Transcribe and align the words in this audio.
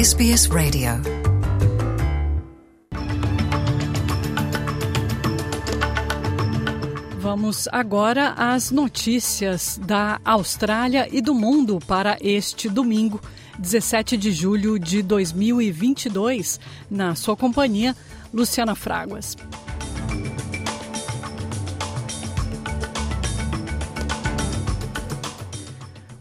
SBS 0.00 0.48
Radio. 0.48 0.92
Vamos 7.18 7.68
agora 7.70 8.30
às 8.30 8.70
notícias 8.70 9.78
da 9.84 10.18
Austrália 10.24 11.06
e 11.12 11.20
do 11.20 11.34
mundo 11.34 11.78
para 11.86 12.16
este 12.22 12.66
domingo, 12.70 13.20
17 13.58 14.16
de 14.16 14.32
julho 14.32 14.78
de 14.78 15.02
2022. 15.02 16.58
Na 16.90 17.14
sua 17.14 17.36
companhia, 17.36 17.94
Luciana 18.32 18.74
Fraguas. 18.74 19.36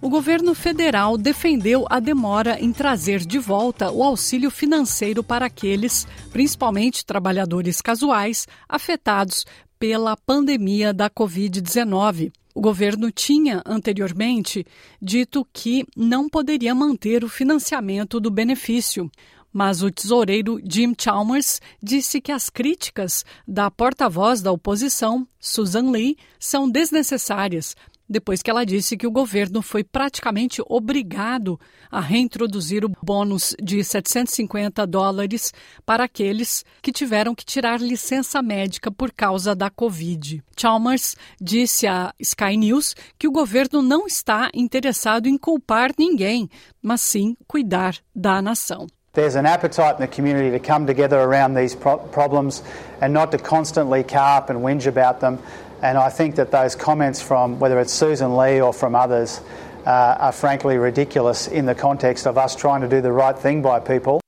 O 0.02 0.08
governo 0.10 0.56
federal 0.56 1.18
defendeu 1.18 1.86
a 1.90 2.00
demora 2.00 2.58
em 2.58 2.72
trazer 2.72 3.20
de 3.20 3.38
volta 3.38 3.92
o 3.92 4.02
auxílio 4.02 4.50
financeiro 4.50 5.22
para 5.22 5.48
aqueles, 5.48 6.08
principalmente 6.32 7.06
trabalhadores 7.06 7.82
casuais, 7.82 8.48
afetados 8.68 9.46
pela 9.78 10.16
pandemia 10.16 10.94
da 10.94 11.10
Covid-19. 11.10 12.32
O 12.56 12.62
governo 12.62 13.12
tinha 13.12 13.62
anteriormente 13.66 14.66
dito 15.02 15.46
que 15.52 15.86
não 15.98 16.30
poderia 16.30 16.74
manter 16.74 17.26
o 17.26 17.30
financiamento 17.30 18.22
do 18.22 18.32
benefício. 18.32 19.12
Mas 19.52 19.82
o 19.82 19.90
tesoureiro 19.90 20.60
Jim 20.64 20.94
Chalmers 20.98 21.60
disse 21.82 22.22
que 22.22 22.32
as 22.32 22.50
críticas 22.50 23.26
da 23.48 23.70
porta-voz 23.72 24.42
da 24.42 24.52
oposição, 24.52 25.28
Susan 25.40 25.90
Lee, 25.90 26.18
são 26.40 26.70
desnecessárias, 26.70 27.76
depois 28.10 28.42
que 28.42 28.50
ela 28.50 28.66
disse 28.66 28.98
que 28.98 29.06
o 29.06 29.12
governo 29.12 29.62
foi 29.62 29.84
praticamente 29.84 30.62
obrigado 30.68 31.60
a 31.92 32.00
reintroduzir 32.00 32.84
o 32.84 32.92
bônus 33.04 33.56
de 33.62 33.84
750 33.84 34.88
dólares 34.88 35.54
para 35.86 36.06
aqueles 36.06 36.66
que 36.82 36.92
tiveram 36.92 37.36
que 37.36 37.46
tirar 37.46 37.80
licença 37.80 38.42
médica 38.42 38.92
por 38.92 39.12
causa 39.12 39.56
da 39.56 39.70
Covid. 39.70 40.44
Chalmers 40.58 41.16
disse 41.40 41.86
à 41.86 42.14
Sky 42.20 42.58
News 42.58 42.96
que 43.18 43.28
o 43.28 43.32
governo 43.32 43.82
não 43.82 44.08
está 44.08 44.50
interessado 44.54 45.28
em 45.28 45.38
culpar 45.38 45.92
ninguém, 45.98 46.50
mas 46.82 47.02
sim 47.02 47.36
cuidar 47.48 47.96
da 48.16 48.42
nação. 48.42 48.88
There's 49.14 49.36
an 49.36 49.46
appetite 49.46 49.96
in 50.00 50.02
the 50.02 50.08
community 50.08 50.52
to 50.52 50.60
come 50.60 50.86
together 50.86 51.18
around 51.18 51.56
these 51.56 51.76
pro 51.76 51.98
problems 51.98 52.64
and 53.02 53.10
not 53.10 53.36
to 53.36 53.44
constantly 53.44 54.04
carp 54.04 54.50
and 54.50 54.62
whinge 54.62 54.88
about 54.88 55.20
them. 55.20 55.40
And 55.82 55.98
I 55.98 56.10
think 56.10 56.36
that 56.36 56.52
those 56.52 56.76
comments 56.76 57.22
from 57.22 57.60
whether 57.60 57.80
it's 57.80 57.94
Susan 57.94 58.36
Lee 58.36 58.62
or 58.62 58.74
from 58.74 58.96
others 58.96 59.42
uh, 59.86 60.18
are 60.20 60.32
frankly 60.32 60.78
ridiculous 60.78 61.48
in 61.48 61.66
the 61.66 61.76
context 61.76 62.28
of 62.28 62.38
us 62.38 62.56
trying 62.56 62.82
to 62.82 62.88
do 62.88 63.02
the 63.02 63.12
right 63.12 63.38
thing 63.38 63.62
by 63.62 63.80
people. 63.80 64.20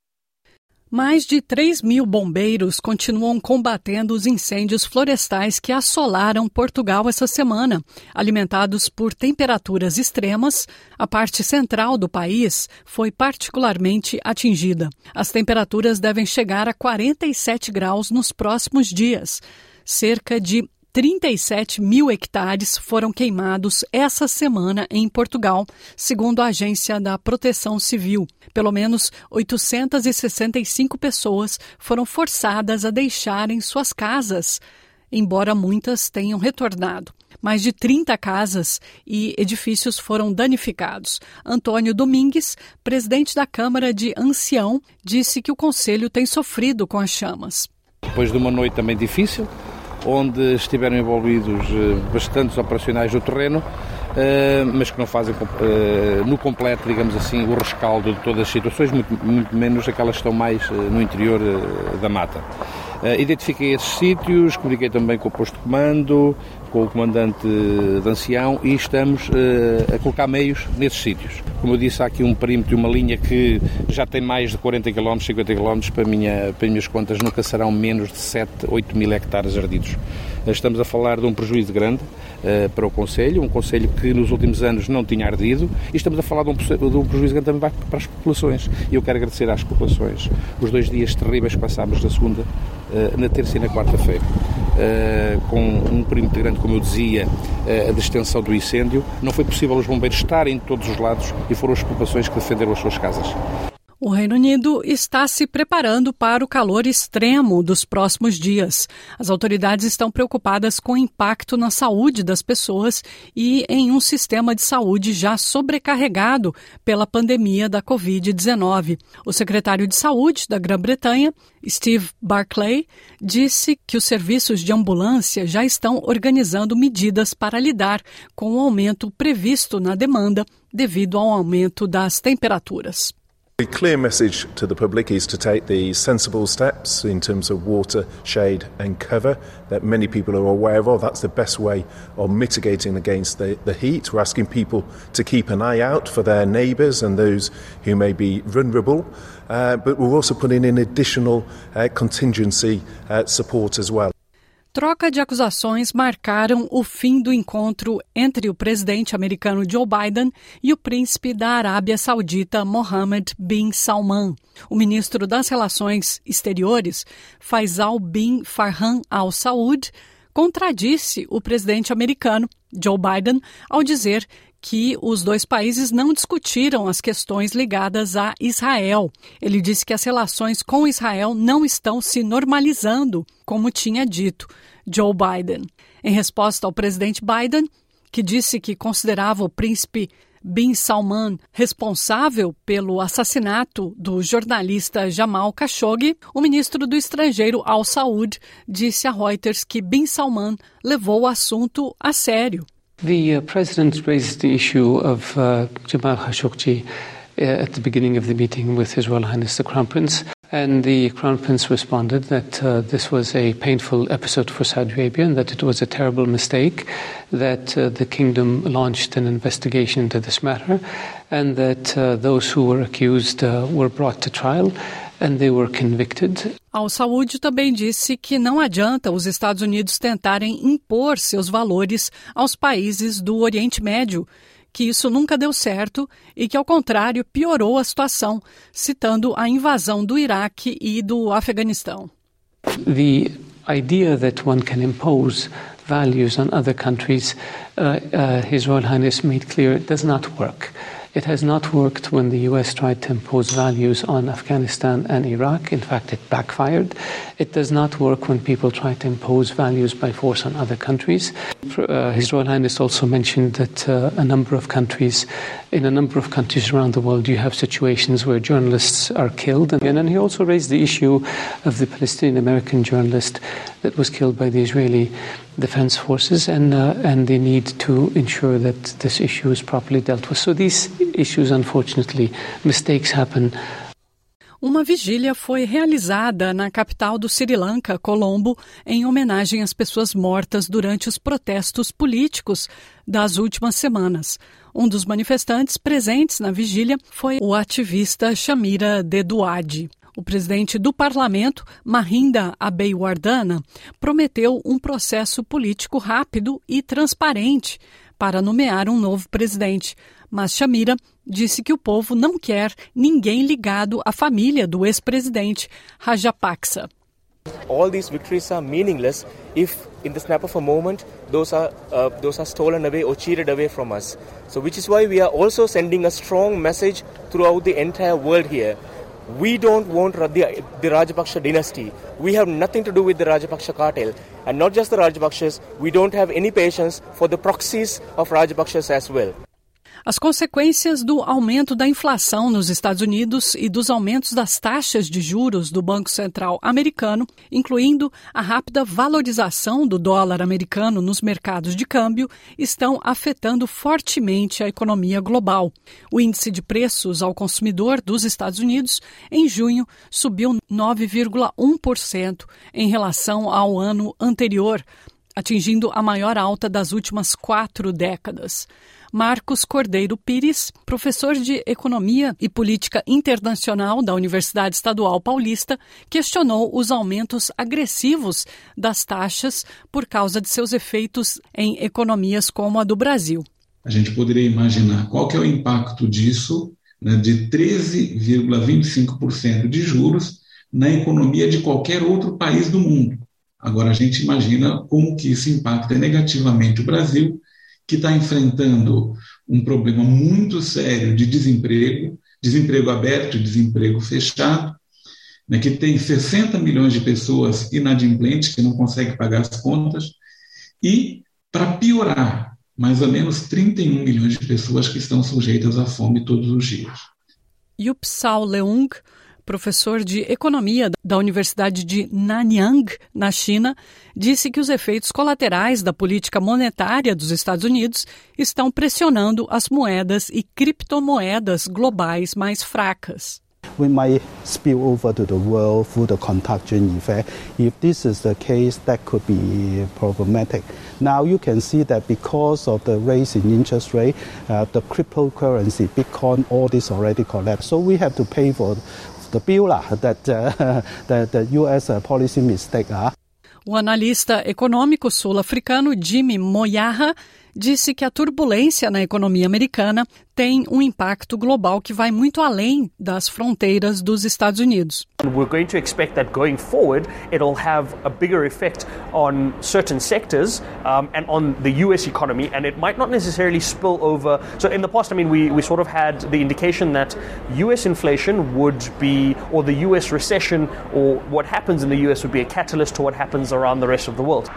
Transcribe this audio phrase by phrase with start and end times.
[0.93, 7.81] Mais de 3 mil bombeiros continuam combatendo os incêndios florestais que assolaram Portugal essa semana.
[8.13, 10.67] Alimentados por temperaturas extremas,
[10.99, 14.89] a parte central do país foi particularmente atingida.
[15.15, 19.41] As temperaturas devem chegar a 47 graus nos próximos dias.
[19.85, 27.17] Cerca de 37 mil hectares foram queimados essa semana em Portugal, segundo a Agência da
[27.17, 28.27] Proteção Civil.
[28.53, 34.59] Pelo menos 865 pessoas foram forçadas a deixarem suas casas,
[35.09, 37.13] embora muitas tenham retornado.
[37.41, 41.21] Mais de 30 casas e edifícios foram danificados.
[41.45, 47.09] Antônio Domingues, presidente da Câmara de Ancião, disse que o Conselho tem sofrido com as
[47.09, 47.69] chamas.
[48.01, 49.47] Depois de uma noite também difícil,
[50.05, 53.63] onde estiveram envolvidos eh, bastantes operacionais do terreno,
[54.73, 58.91] mas que não fazem eh, no completo, digamos assim, o rescaldo de todas as situações,
[58.91, 61.39] muito, muito menos aquelas que estão mais no interior
[62.01, 62.41] da mata.
[63.17, 66.35] Identifiquei esses sítios, comuniquei também com o posto de comando,
[66.71, 71.43] com o comandante de ancião e estamos uh, a colocar meios nesses sítios.
[71.59, 74.57] Como eu disse, há aqui um perímetro e uma linha que já tem mais de
[74.57, 78.97] 40 km, 50 km, para, minha, para minhas contas nunca serão menos de 7, 8
[78.97, 79.95] mil hectares ardidos.
[80.47, 84.31] Estamos a falar de um prejuízo grande uh, para o Conselho, um Conselho que nos
[84.31, 87.45] últimos anos não tinha ardido, e estamos a falar de um, de um prejuízo grande
[87.45, 88.69] também para as populações.
[88.91, 90.29] E eu quero agradecer às populações
[90.59, 94.21] os dois dias terríveis que passámos na segunda, uh, na terça e na quarta-feira.
[94.71, 99.45] Uh, com um perímetro grande, como eu dizia, uh, de extensão do incêndio, não foi
[99.45, 102.79] possível os bombeiros estarem em todos os lados e foram as populações que defenderam as
[102.79, 103.70] suas casas.
[104.03, 108.89] O Reino Unido está se preparando para o calor extremo dos próximos dias.
[109.19, 113.03] As autoridades estão preocupadas com o impacto na saúde das pessoas
[113.35, 116.51] e em um sistema de saúde já sobrecarregado
[116.83, 118.97] pela pandemia da Covid-19.
[119.23, 121.31] O secretário de Saúde da Grã-Bretanha,
[121.69, 122.87] Steve Barclay,
[123.21, 128.01] disse que os serviços de ambulância já estão organizando medidas para lidar
[128.35, 133.13] com o aumento previsto na demanda devido ao aumento das temperaturas.
[133.61, 137.67] The clear message to the public is to take the sensible steps in terms of
[137.67, 139.37] water, shade, and cover
[139.69, 141.01] that many people are aware of.
[141.01, 141.85] That's the best way
[142.17, 144.11] of mitigating against the, the heat.
[144.11, 144.83] We're asking people
[145.13, 147.51] to keep an eye out for their neighbours and those
[147.83, 149.05] who may be vulnerable.
[149.47, 151.45] Uh, but we're also putting in additional
[151.75, 154.10] uh, contingency uh, support as well.
[154.73, 160.31] Troca de acusações marcaram o fim do encontro entre o presidente americano Joe Biden
[160.63, 164.33] e o príncipe da Arábia Saudita Mohammed bin Salman.
[164.69, 167.05] O ministro das Relações Exteriores,
[167.37, 169.91] Faisal bin Farhan Al Saud,
[170.33, 172.47] contradisse o presidente americano
[172.81, 174.25] Joe Biden ao dizer
[174.61, 179.11] que os dois países não discutiram as questões ligadas a Israel.
[179.41, 184.47] Ele disse que as relações com Israel não estão se normalizando, como tinha dito
[184.85, 185.63] Joe Biden.
[186.03, 187.67] Em resposta ao presidente Biden,
[188.11, 190.09] que disse que considerava o príncipe
[190.43, 198.39] Bin Salman responsável pelo assassinato do jornalista Jamal Khashoggi, o ministro do Estrangeiro Al Saud
[198.67, 202.65] disse a Reuters que Bin Salman levou o assunto a sério
[203.03, 206.85] The uh, president raised the issue of uh, Jamal Khashoggi
[207.35, 210.23] at the beginning of the meeting with His Royal Highness the Crown Prince.
[210.51, 215.25] And the Crown Prince responded that uh, this was a painful episode for Saudi Arabia
[215.25, 216.85] and that it was a terrible mistake,
[217.31, 220.79] that uh, the kingdom launched an investigation into this matter,
[221.31, 224.71] and that uh, those who were accused uh, were brought to trial
[225.21, 226.55] and they were convicted.
[226.73, 232.55] Al Saúde também disse que não adianta os Estados Unidos tentarem impor seus valores aos
[232.55, 234.27] países do Oriente Médio
[234.73, 238.41] que isso nunca deu certo e que, ao contrário, piorou a situação,
[238.71, 242.09] citando a invasão do Iraque e do Afeganistão.
[242.63, 243.31] The
[243.67, 245.49] idea that one can impose
[245.87, 247.35] values on other countries,
[247.77, 250.71] uh, uh, His Royal Highness made clear, does not work.
[251.13, 255.73] It has not worked when the US tried to impose values on Afghanistan and Iraq.
[255.73, 256.95] In fact, it backfired.
[257.41, 261.33] It does not work when people try to impose values by force on other countries.
[261.75, 265.25] Uh, His Royal Highness also mentioned that uh, a number of countries,
[265.71, 269.73] in a number of countries around the world, you have situations where journalists are killed.
[269.73, 271.15] And, and he also raised the issue
[271.65, 273.39] of the Palestinian American journalist
[273.81, 275.11] that was killed by the Israeli
[275.57, 280.29] defense forces and, uh, and the need to ensure that this issue is properly dealt
[280.29, 280.37] with.
[280.37, 282.31] So these issues, unfortunately,
[282.63, 283.51] mistakes happen.
[284.61, 288.55] Uma vigília foi realizada na capital do Sri Lanka, Colombo,
[288.85, 292.69] em homenagem às pessoas mortas durante os protestos políticos
[293.07, 294.37] das últimas semanas.
[294.73, 299.89] Um dos manifestantes presentes na vigília foi o ativista Shamira Deduade.
[300.15, 303.63] O presidente do parlamento, Mahinda Abeiwardana,
[303.99, 307.79] prometeu um processo político rápido e transparente
[308.15, 309.95] para nomear um novo presidente.
[310.31, 310.95] Mas Shamira
[311.27, 315.69] disse que o povo não quer ninguém ligado à família do ex-presidente
[315.99, 316.89] Rajapaksa.
[317.67, 319.25] All these victories are meaningless
[319.55, 323.15] if, in the snap of a moment, those are uh, those are stolen away or
[323.15, 324.15] cheated away from us.
[324.47, 328.45] So, which is why we are also sending a strong message throughout the entire world
[328.45, 328.77] here.
[329.39, 331.91] We don't want the, Rajapaksa dynasty.
[332.19, 334.13] We have nothing to do with the Rajapaksa cartel.
[334.45, 338.89] And not just the Rajapakshas, we don't have any patience for the proxies of Rajapakshas
[338.89, 339.33] as well.
[340.03, 345.21] As consequências do aumento da inflação nos Estados Unidos e dos aumentos das taxas de
[345.21, 351.85] juros do Banco Central americano, incluindo a rápida valorização do dólar americano nos mercados de
[351.85, 352.27] câmbio,
[352.57, 355.71] estão afetando fortemente a economia global.
[356.11, 363.51] O índice de preços ao consumidor dos Estados Unidos, em junho, subiu 9,1% em relação
[363.51, 364.83] ao ano anterior,
[365.35, 368.67] atingindo a maior alta das últimas quatro décadas.
[369.11, 375.77] Marcos Cordeiro Pires, professor de Economia e Política Internacional da Universidade Estadual Paulista,
[376.09, 378.47] questionou os aumentos agressivos
[378.77, 383.43] das taxas por causa de seus efeitos em economias como a do Brasil.
[383.83, 390.39] A gente poderia imaginar qual que é o impacto disso, né, de 13,25% de juros
[390.71, 393.19] na economia de qualquer outro país do mundo.
[393.59, 397.41] Agora a gente imagina como que isso impacta negativamente o Brasil
[397.91, 399.13] que está enfrentando
[399.45, 404.73] um problema muito sério de desemprego, desemprego aberto e desemprego fechado,
[405.45, 410.13] né, que tem 60 milhões de pessoas inadimplentes que não conseguem pagar as contas,
[410.81, 411.21] e,
[411.51, 416.49] para piorar, mais ou menos 31 milhões de pessoas que estão sujeitas à fome todos
[416.49, 416.97] os dias.
[417.77, 418.87] Yupsal Leung
[419.51, 423.75] professor de economia da Universidade de Nanyang, na China,
[424.15, 430.29] disse que os efeitos colaterais da política monetária dos Estados Unidos estão pressionando as moedas
[430.29, 433.41] e criptomoedas globais mais fracas.
[433.77, 437.29] we might spill over to the world through the contagion effect.
[437.57, 440.63] If this is the case, that could be problematic.
[440.99, 444.15] Now you can see that because of the raise in interest rate,
[444.49, 447.69] uh, the cryptocurrency, Bitcoin, all this already collapsed.
[447.69, 448.75] So we have to pay for
[449.31, 451.89] the bill that uh, the, U.S.
[452.03, 452.91] policy mistake.
[452.91, 453.11] Uh.
[453.65, 457.13] O analista econômico sul-africano Jimmy Moyaha
[457.55, 460.05] disse que a turbulência na economia americana
[460.35, 465.05] tem um impacto global que vai muito além das fronteiras dos Estados Unidos.
[465.23, 470.61] We're going to expect that going forward, it'll have a bigger effect on certain sectors
[470.83, 472.07] um, and on the U.S.
[472.07, 474.39] economy, and it might not necessarily spill over.
[474.57, 477.15] So in the past, I mean, we, we sort of had the indication that
[477.57, 477.85] U.S.
[477.85, 480.11] inflation would be, or the U.S.
[480.11, 482.23] recession, or what happens in the U.S.
[482.23, 484.49] would be a catalyst to what happens around the rest of the world.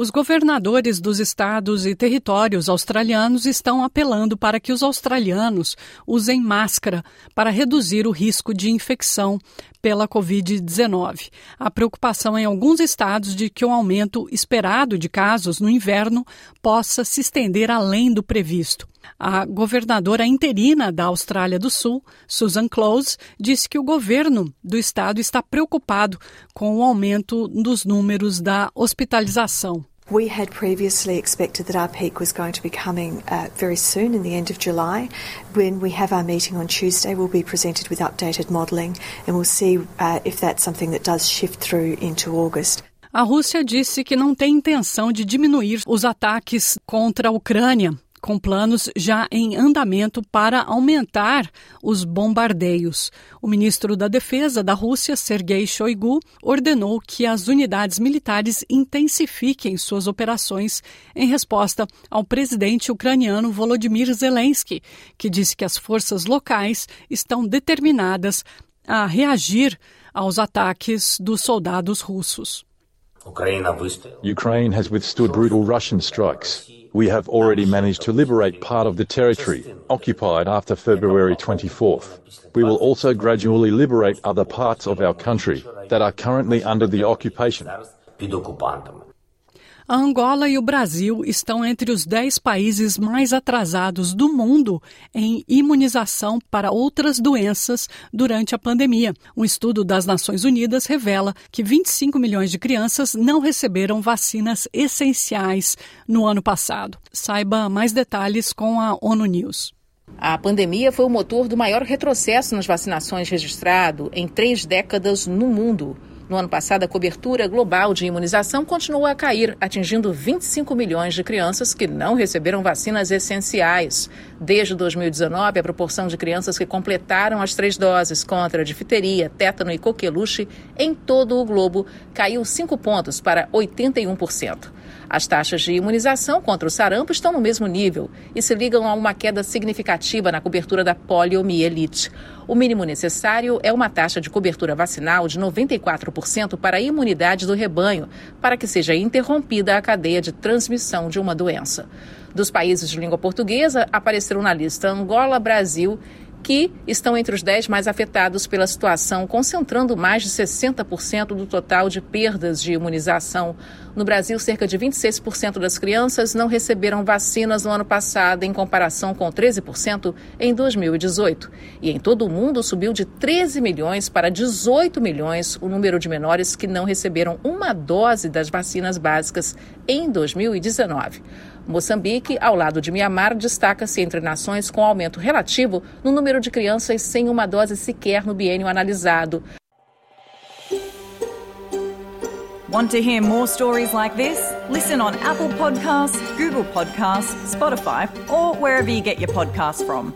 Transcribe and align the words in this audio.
Os 0.00 0.10
governadores 0.10 1.00
dos 1.00 1.18
estados 1.18 1.84
e 1.84 1.92
territórios 1.92 2.68
australianos 2.68 3.46
estão 3.46 3.82
apelando 3.82 4.36
para 4.36 4.60
que 4.60 4.72
os 4.72 4.80
australianos 4.80 5.76
usem 6.06 6.40
máscara 6.40 7.02
para 7.34 7.50
reduzir 7.50 8.06
o 8.06 8.12
risco 8.12 8.54
de 8.54 8.70
infecção 8.70 9.40
pela 9.80 10.08
Covid-19. 10.08 11.30
A 11.58 11.70
preocupação 11.70 12.38
em 12.38 12.44
alguns 12.44 12.80
estados 12.80 13.34
de 13.34 13.48
que 13.48 13.64
o 13.64 13.70
aumento 13.70 14.28
esperado 14.30 14.98
de 14.98 15.08
casos 15.08 15.60
no 15.60 15.70
inverno 15.70 16.24
possa 16.62 17.04
se 17.04 17.20
estender 17.20 17.70
além 17.70 18.12
do 18.12 18.22
previsto. 18.22 18.88
A 19.18 19.44
governadora 19.44 20.26
interina 20.26 20.92
da 20.92 21.04
Austrália 21.04 21.58
do 21.58 21.70
Sul, 21.70 22.04
Susan 22.26 22.68
Close, 22.68 23.16
disse 23.38 23.68
que 23.68 23.78
o 23.78 23.84
governo 23.84 24.52
do 24.62 24.76
estado 24.76 25.20
está 25.20 25.42
preocupado 25.42 26.18
com 26.52 26.76
o 26.76 26.82
aumento 26.82 27.48
dos 27.48 27.84
números 27.84 28.40
da 28.40 28.70
hospitalização. 28.74 29.84
We 30.10 30.28
had 30.28 30.50
previously 30.50 31.18
expected 31.18 31.66
that 31.66 31.76
our 31.76 31.86
peak 31.88 32.18
was 32.18 32.32
going 32.32 32.52
to 32.54 32.62
be 32.62 32.70
coming 32.70 33.22
uh, 33.28 33.48
very 33.54 33.76
soon 33.76 34.14
in 34.14 34.22
the 34.22 34.34
end 34.34 34.50
of 34.50 34.58
July. 34.58 35.10
When 35.52 35.80
we 35.80 35.90
have 35.90 36.14
our 36.14 36.24
meeting 36.24 36.56
on 36.56 36.66
Tuesday, 36.66 37.14
we'll 37.14 37.28
be 37.28 37.42
presented 37.42 37.88
with 37.90 37.98
updated 37.98 38.50
modelling 38.50 38.96
and 39.26 39.36
we'll 39.36 39.44
see 39.44 39.78
uh, 39.98 40.20
if 40.24 40.40
that's 40.40 40.62
something 40.62 40.92
that 40.92 41.04
does 41.04 41.28
shift 41.28 41.60
through 41.60 41.98
into 42.00 42.34
August. 42.34 42.82
A 43.12 43.22
Rússia 43.22 43.62
disse 43.62 44.02
que 44.02 44.16
não 44.16 44.34
tem 44.34 44.54
intenção 44.54 45.12
de 45.12 45.26
diminuir 45.26 45.82
os 45.86 46.06
ataques 46.06 46.78
contra 46.86 47.28
a 47.28 47.30
Ucrânia 47.30 47.92
com 48.20 48.38
planos 48.38 48.90
já 48.96 49.26
em 49.30 49.56
andamento 49.56 50.22
para 50.30 50.62
aumentar 50.62 51.50
os 51.82 52.04
bombardeios. 52.04 53.10
O 53.40 53.48
ministro 53.48 53.96
da 53.96 54.08
Defesa 54.08 54.62
da 54.62 54.74
Rússia, 54.74 55.16
Sergei 55.16 55.66
Shoigu, 55.66 56.20
ordenou 56.42 57.00
que 57.00 57.24
as 57.24 57.48
unidades 57.48 57.98
militares 57.98 58.64
intensifiquem 58.68 59.76
suas 59.76 60.06
operações 60.06 60.82
em 61.14 61.26
resposta 61.26 61.86
ao 62.10 62.24
presidente 62.24 62.92
ucraniano 62.92 63.50
Volodymyr 63.50 64.12
Zelensky, 64.12 64.82
que 65.16 65.30
disse 65.30 65.56
que 65.56 65.64
as 65.64 65.76
forças 65.76 66.26
locais 66.26 66.86
estão 67.08 67.46
determinadas 67.46 68.44
a 68.86 69.06
reagir 69.06 69.78
aos 70.12 70.38
ataques 70.38 71.18
dos 71.20 71.42
soldados 71.42 72.00
russos. 72.00 72.64
Ukraine 74.22 74.74
has 74.74 74.90
withstood 74.90 75.32
brutal 75.32 75.62
Russian 75.62 76.00
strikes. 76.00 76.77
We 76.92 77.08
have 77.08 77.28
already 77.28 77.66
managed 77.66 78.02
to 78.02 78.12
liberate 78.12 78.60
part 78.60 78.86
of 78.86 78.96
the 78.96 79.04
territory 79.04 79.74
occupied 79.90 80.48
after 80.48 80.74
February 80.74 81.36
24th. 81.36 82.54
We 82.54 82.64
will 82.64 82.76
also 82.76 83.12
gradually 83.14 83.70
liberate 83.70 84.20
other 84.24 84.44
parts 84.44 84.86
of 84.86 85.00
our 85.00 85.14
country 85.14 85.64
that 85.88 86.02
are 86.02 86.12
currently 86.12 86.64
under 86.64 86.86
the 86.86 87.04
occupation. 87.04 87.68
A 89.90 89.96
Angola 89.96 90.50
e 90.50 90.58
o 90.58 90.60
Brasil 90.60 91.24
estão 91.24 91.64
entre 91.64 91.90
os 91.90 92.04
10 92.04 92.38
países 92.40 92.98
mais 92.98 93.32
atrasados 93.32 94.12
do 94.12 94.30
mundo 94.30 94.82
em 95.14 95.42
imunização 95.48 96.38
para 96.50 96.70
outras 96.70 97.18
doenças 97.18 97.88
durante 98.12 98.54
a 98.54 98.58
pandemia. 98.58 99.14
Um 99.34 99.46
estudo 99.46 99.82
das 99.82 100.04
Nações 100.04 100.44
Unidas 100.44 100.84
revela 100.84 101.32
que 101.50 101.62
25 101.62 102.18
milhões 102.18 102.50
de 102.50 102.58
crianças 102.58 103.14
não 103.14 103.40
receberam 103.40 104.02
vacinas 104.02 104.68
essenciais 104.74 105.74
no 106.06 106.26
ano 106.26 106.42
passado. 106.42 106.98
Saiba 107.10 107.70
mais 107.70 107.90
detalhes 107.90 108.52
com 108.52 108.78
a 108.82 108.94
ONU 109.00 109.24
News. 109.24 109.72
A 110.18 110.36
pandemia 110.36 110.92
foi 110.92 111.06
o 111.06 111.10
motor 111.10 111.48
do 111.48 111.56
maior 111.56 111.82
retrocesso 111.82 112.54
nas 112.54 112.66
vacinações 112.66 113.30
registrado 113.30 114.10
em 114.12 114.28
três 114.28 114.66
décadas 114.66 115.26
no 115.26 115.46
mundo. 115.46 115.96
No 116.28 116.36
ano 116.36 116.48
passado, 116.48 116.82
a 116.82 116.88
cobertura 116.88 117.48
global 117.48 117.94
de 117.94 118.04
imunização 118.04 118.62
continuou 118.62 119.06
a 119.06 119.14
cair, 119.14 119.56
atingindo 119.58 120.12
25 120.12 120.74
milhões 120.74 121.14
de 121.14 121.24
crianças 121.24 121.72
que 121.72 121.86
não 121.86 122.14
receberam 122.14 122.62
vacinas 122.62 123.10
essenciais. 123.10 124.10
Desde 124.38 124.74
2019, 124.74 125.58
a 125.58 125.62
proporção 125.62 126.06
de 126.06 126.18
crianças 126.18 126.58
que 126.58 126.66
completaram 126.66 127.40
as 127.40 127.54
três 127.54 127.78
doses 127.78 128.22
contra 128.22 128.62
difteria, 128.62 129.32
tétano 129.38 129.72
e 129.72 129.78
coqueluche 129.78 130.46
em 130.78 130.94
todo 130.94 131.38
o 131.38 131.44
globo 131.46 131.86
caiu 132.12 132.44
5 132.44 132.76
pontos 132.76 133.22
para 133.22 133.48
81%. 133.48 134.77
As 135.08 135.26
taxas 135.26 135.62
de 135.62 135.72
imunização 135.72 136.40
contra 136.40 136.66
o 136.66 136.70
sarampo 136.70 137.12
estão 137.12 137.32
no 137.32 137.40
mesmo 137.40 137.66
nível 137.66 138.10
e 138.34 138.42
se 138.42 138.54
ligam 138.54 138.86
a 138.86 138.94
uma 138.94 139.14
queda 139.14 139.42
significativa 139.42 140.30
na 140.30 140.40
cobertura 140.40 140.84
da 140.84 140.94
poliomielite. 140.94 142.10
O 142.46 142.54
mínimo 142.54 142.84
necessário 142.84 143.58
é 143.62 143.72
uma 143.72 143.90
taxa 143.90 144.20
de 144.20 144.30
cobertura 144.30 144.74
vacinal 144.74 145.28
de 145.28 145.38
94% 145.38 146.56
para 146.56 146.78
a 146.78 146.80
imunidade 146.80 147.46
do 147.46 147.54
rebanho, 147.54 148.08
para 148.40 148.56
que 148.56 148.66
seja 148.66 148.94
interrompida 148.94 149.76
a 149.76 149.82
cadeia 149.82 150.20
de 150.20 150.32
transmissão 150.32 151.08
de 151.08 151.18
uma 151.18 151.34
doença. 151.34 151.86
Dos 152.34 152.50
países 152.50 152.88
de 152.88 153.00
língua 153.00 153.18
portuguesa, 153.18 153.86
apareceram 153.92 154.42
na 154.42 154.52
lista 154.52 154.88
Angola, 154.88 155.38
Brasil 155.38 155.98
que 156.48 156.72
estão 156.86 157.14
entre 157.14 157.34
os 157.34 157.42
10 157.42 157.68
mais 157.68 157.86
afetados 157.86 158.46
pela 158.46 158.66
situação, 158.66 159.26
concentrando 159.26 159.94
mais 159.94 160.22
de 160.22 160.30
60% 160.30 161.26
do 161.26 161.44
total 161.44 161.90
de 161.90 162.00
perdas 162.00 162.62
de 162.62 162.72
imunização. 162.72 163.54
No 163.94 164.02
Brasil, 164.02 164.38
cerca 164.38 164.66
de 164.66 164.78
26% 164.78 165.58
das 165.58 165.76
crianças 165.76 166.34
não 166.34 166.46
receberam 166.46 167.04
vacinas 167.04 167.64
no 167.64 167.70
ano 167.70 167.84
passado, 167.84 168.44
em 168.44 168.52
comparação 168.54 169.14
com 169.14 169.30
13% 169.30 170.14
em 170.40 170.54
2018. 170.54 171.50
E 171.82 171.90
em 171.90 172.00
todo 172.00 172.24
o 172.24 172.30
mundo 172.30 172.62
subiu 172.62 172.94
de 172.94 173.04
13 173.04 173.60
milhões 173.60 174.08
para 174.08 174.30
18 174.30 175.02
milhões 175.02 175.58
o 175.60 175.68
número 175.68 175.98
de 175.98 176.08
menores 176.08 176.56
que 176.56 176.66
não 176.66 176.86
receberam 176.86 177.38
uma 177.44 177.74
dose 177.74 178.30
das 178.30 178.48
vacinas 178.48 178.96
básicas 178.96 179.54
em 179.86 180.10
2019. 180.10 181.20
Moçambique, 181.68 182.38
ao 182.40 182.56
lado 182.56 182.80
de 182.80 182.90
Mianmar, 182.90 183.36
destaca-se 183.36 184.00
entre 184.00 184.20
nações 184.20 184.70
com 184.70 184.82
aumento 184.82 185.20
relativo 185.20 185.82
no 186.02 186.10
número 186.10 186.40
de 186.40 186.50
crianças 186.50 187.02
sem 187.02 187.28
uma 187.28 187.46
dose 187.46 187.76
sequer 187.76 188.24
no 188.24 188.32
biênio 188.32 188.66
analisado. 188.66 189.42
Want 192.70 192.90
to 192.90 193.02
hear 193.02 193.22
more 193.22 193.46
stories 193.46 193.92
like 193.92 194.16
this? 194.16 194.38
Listen 194.70 195.00
on 195.00 195.14
Apple 195.16 195.48
Podcasts, 195.58 196.18
Google 196.36 196.64
Podcasts, 196.64 197.34
Spotify, 197.54 198.08
or 198.30 198.54
wherever 198.56 198.90
you 198.90 199.02
get 199.02 199.18
your 199.18 199.28
podcasts 199.28 199.84
from. 199.84 200.12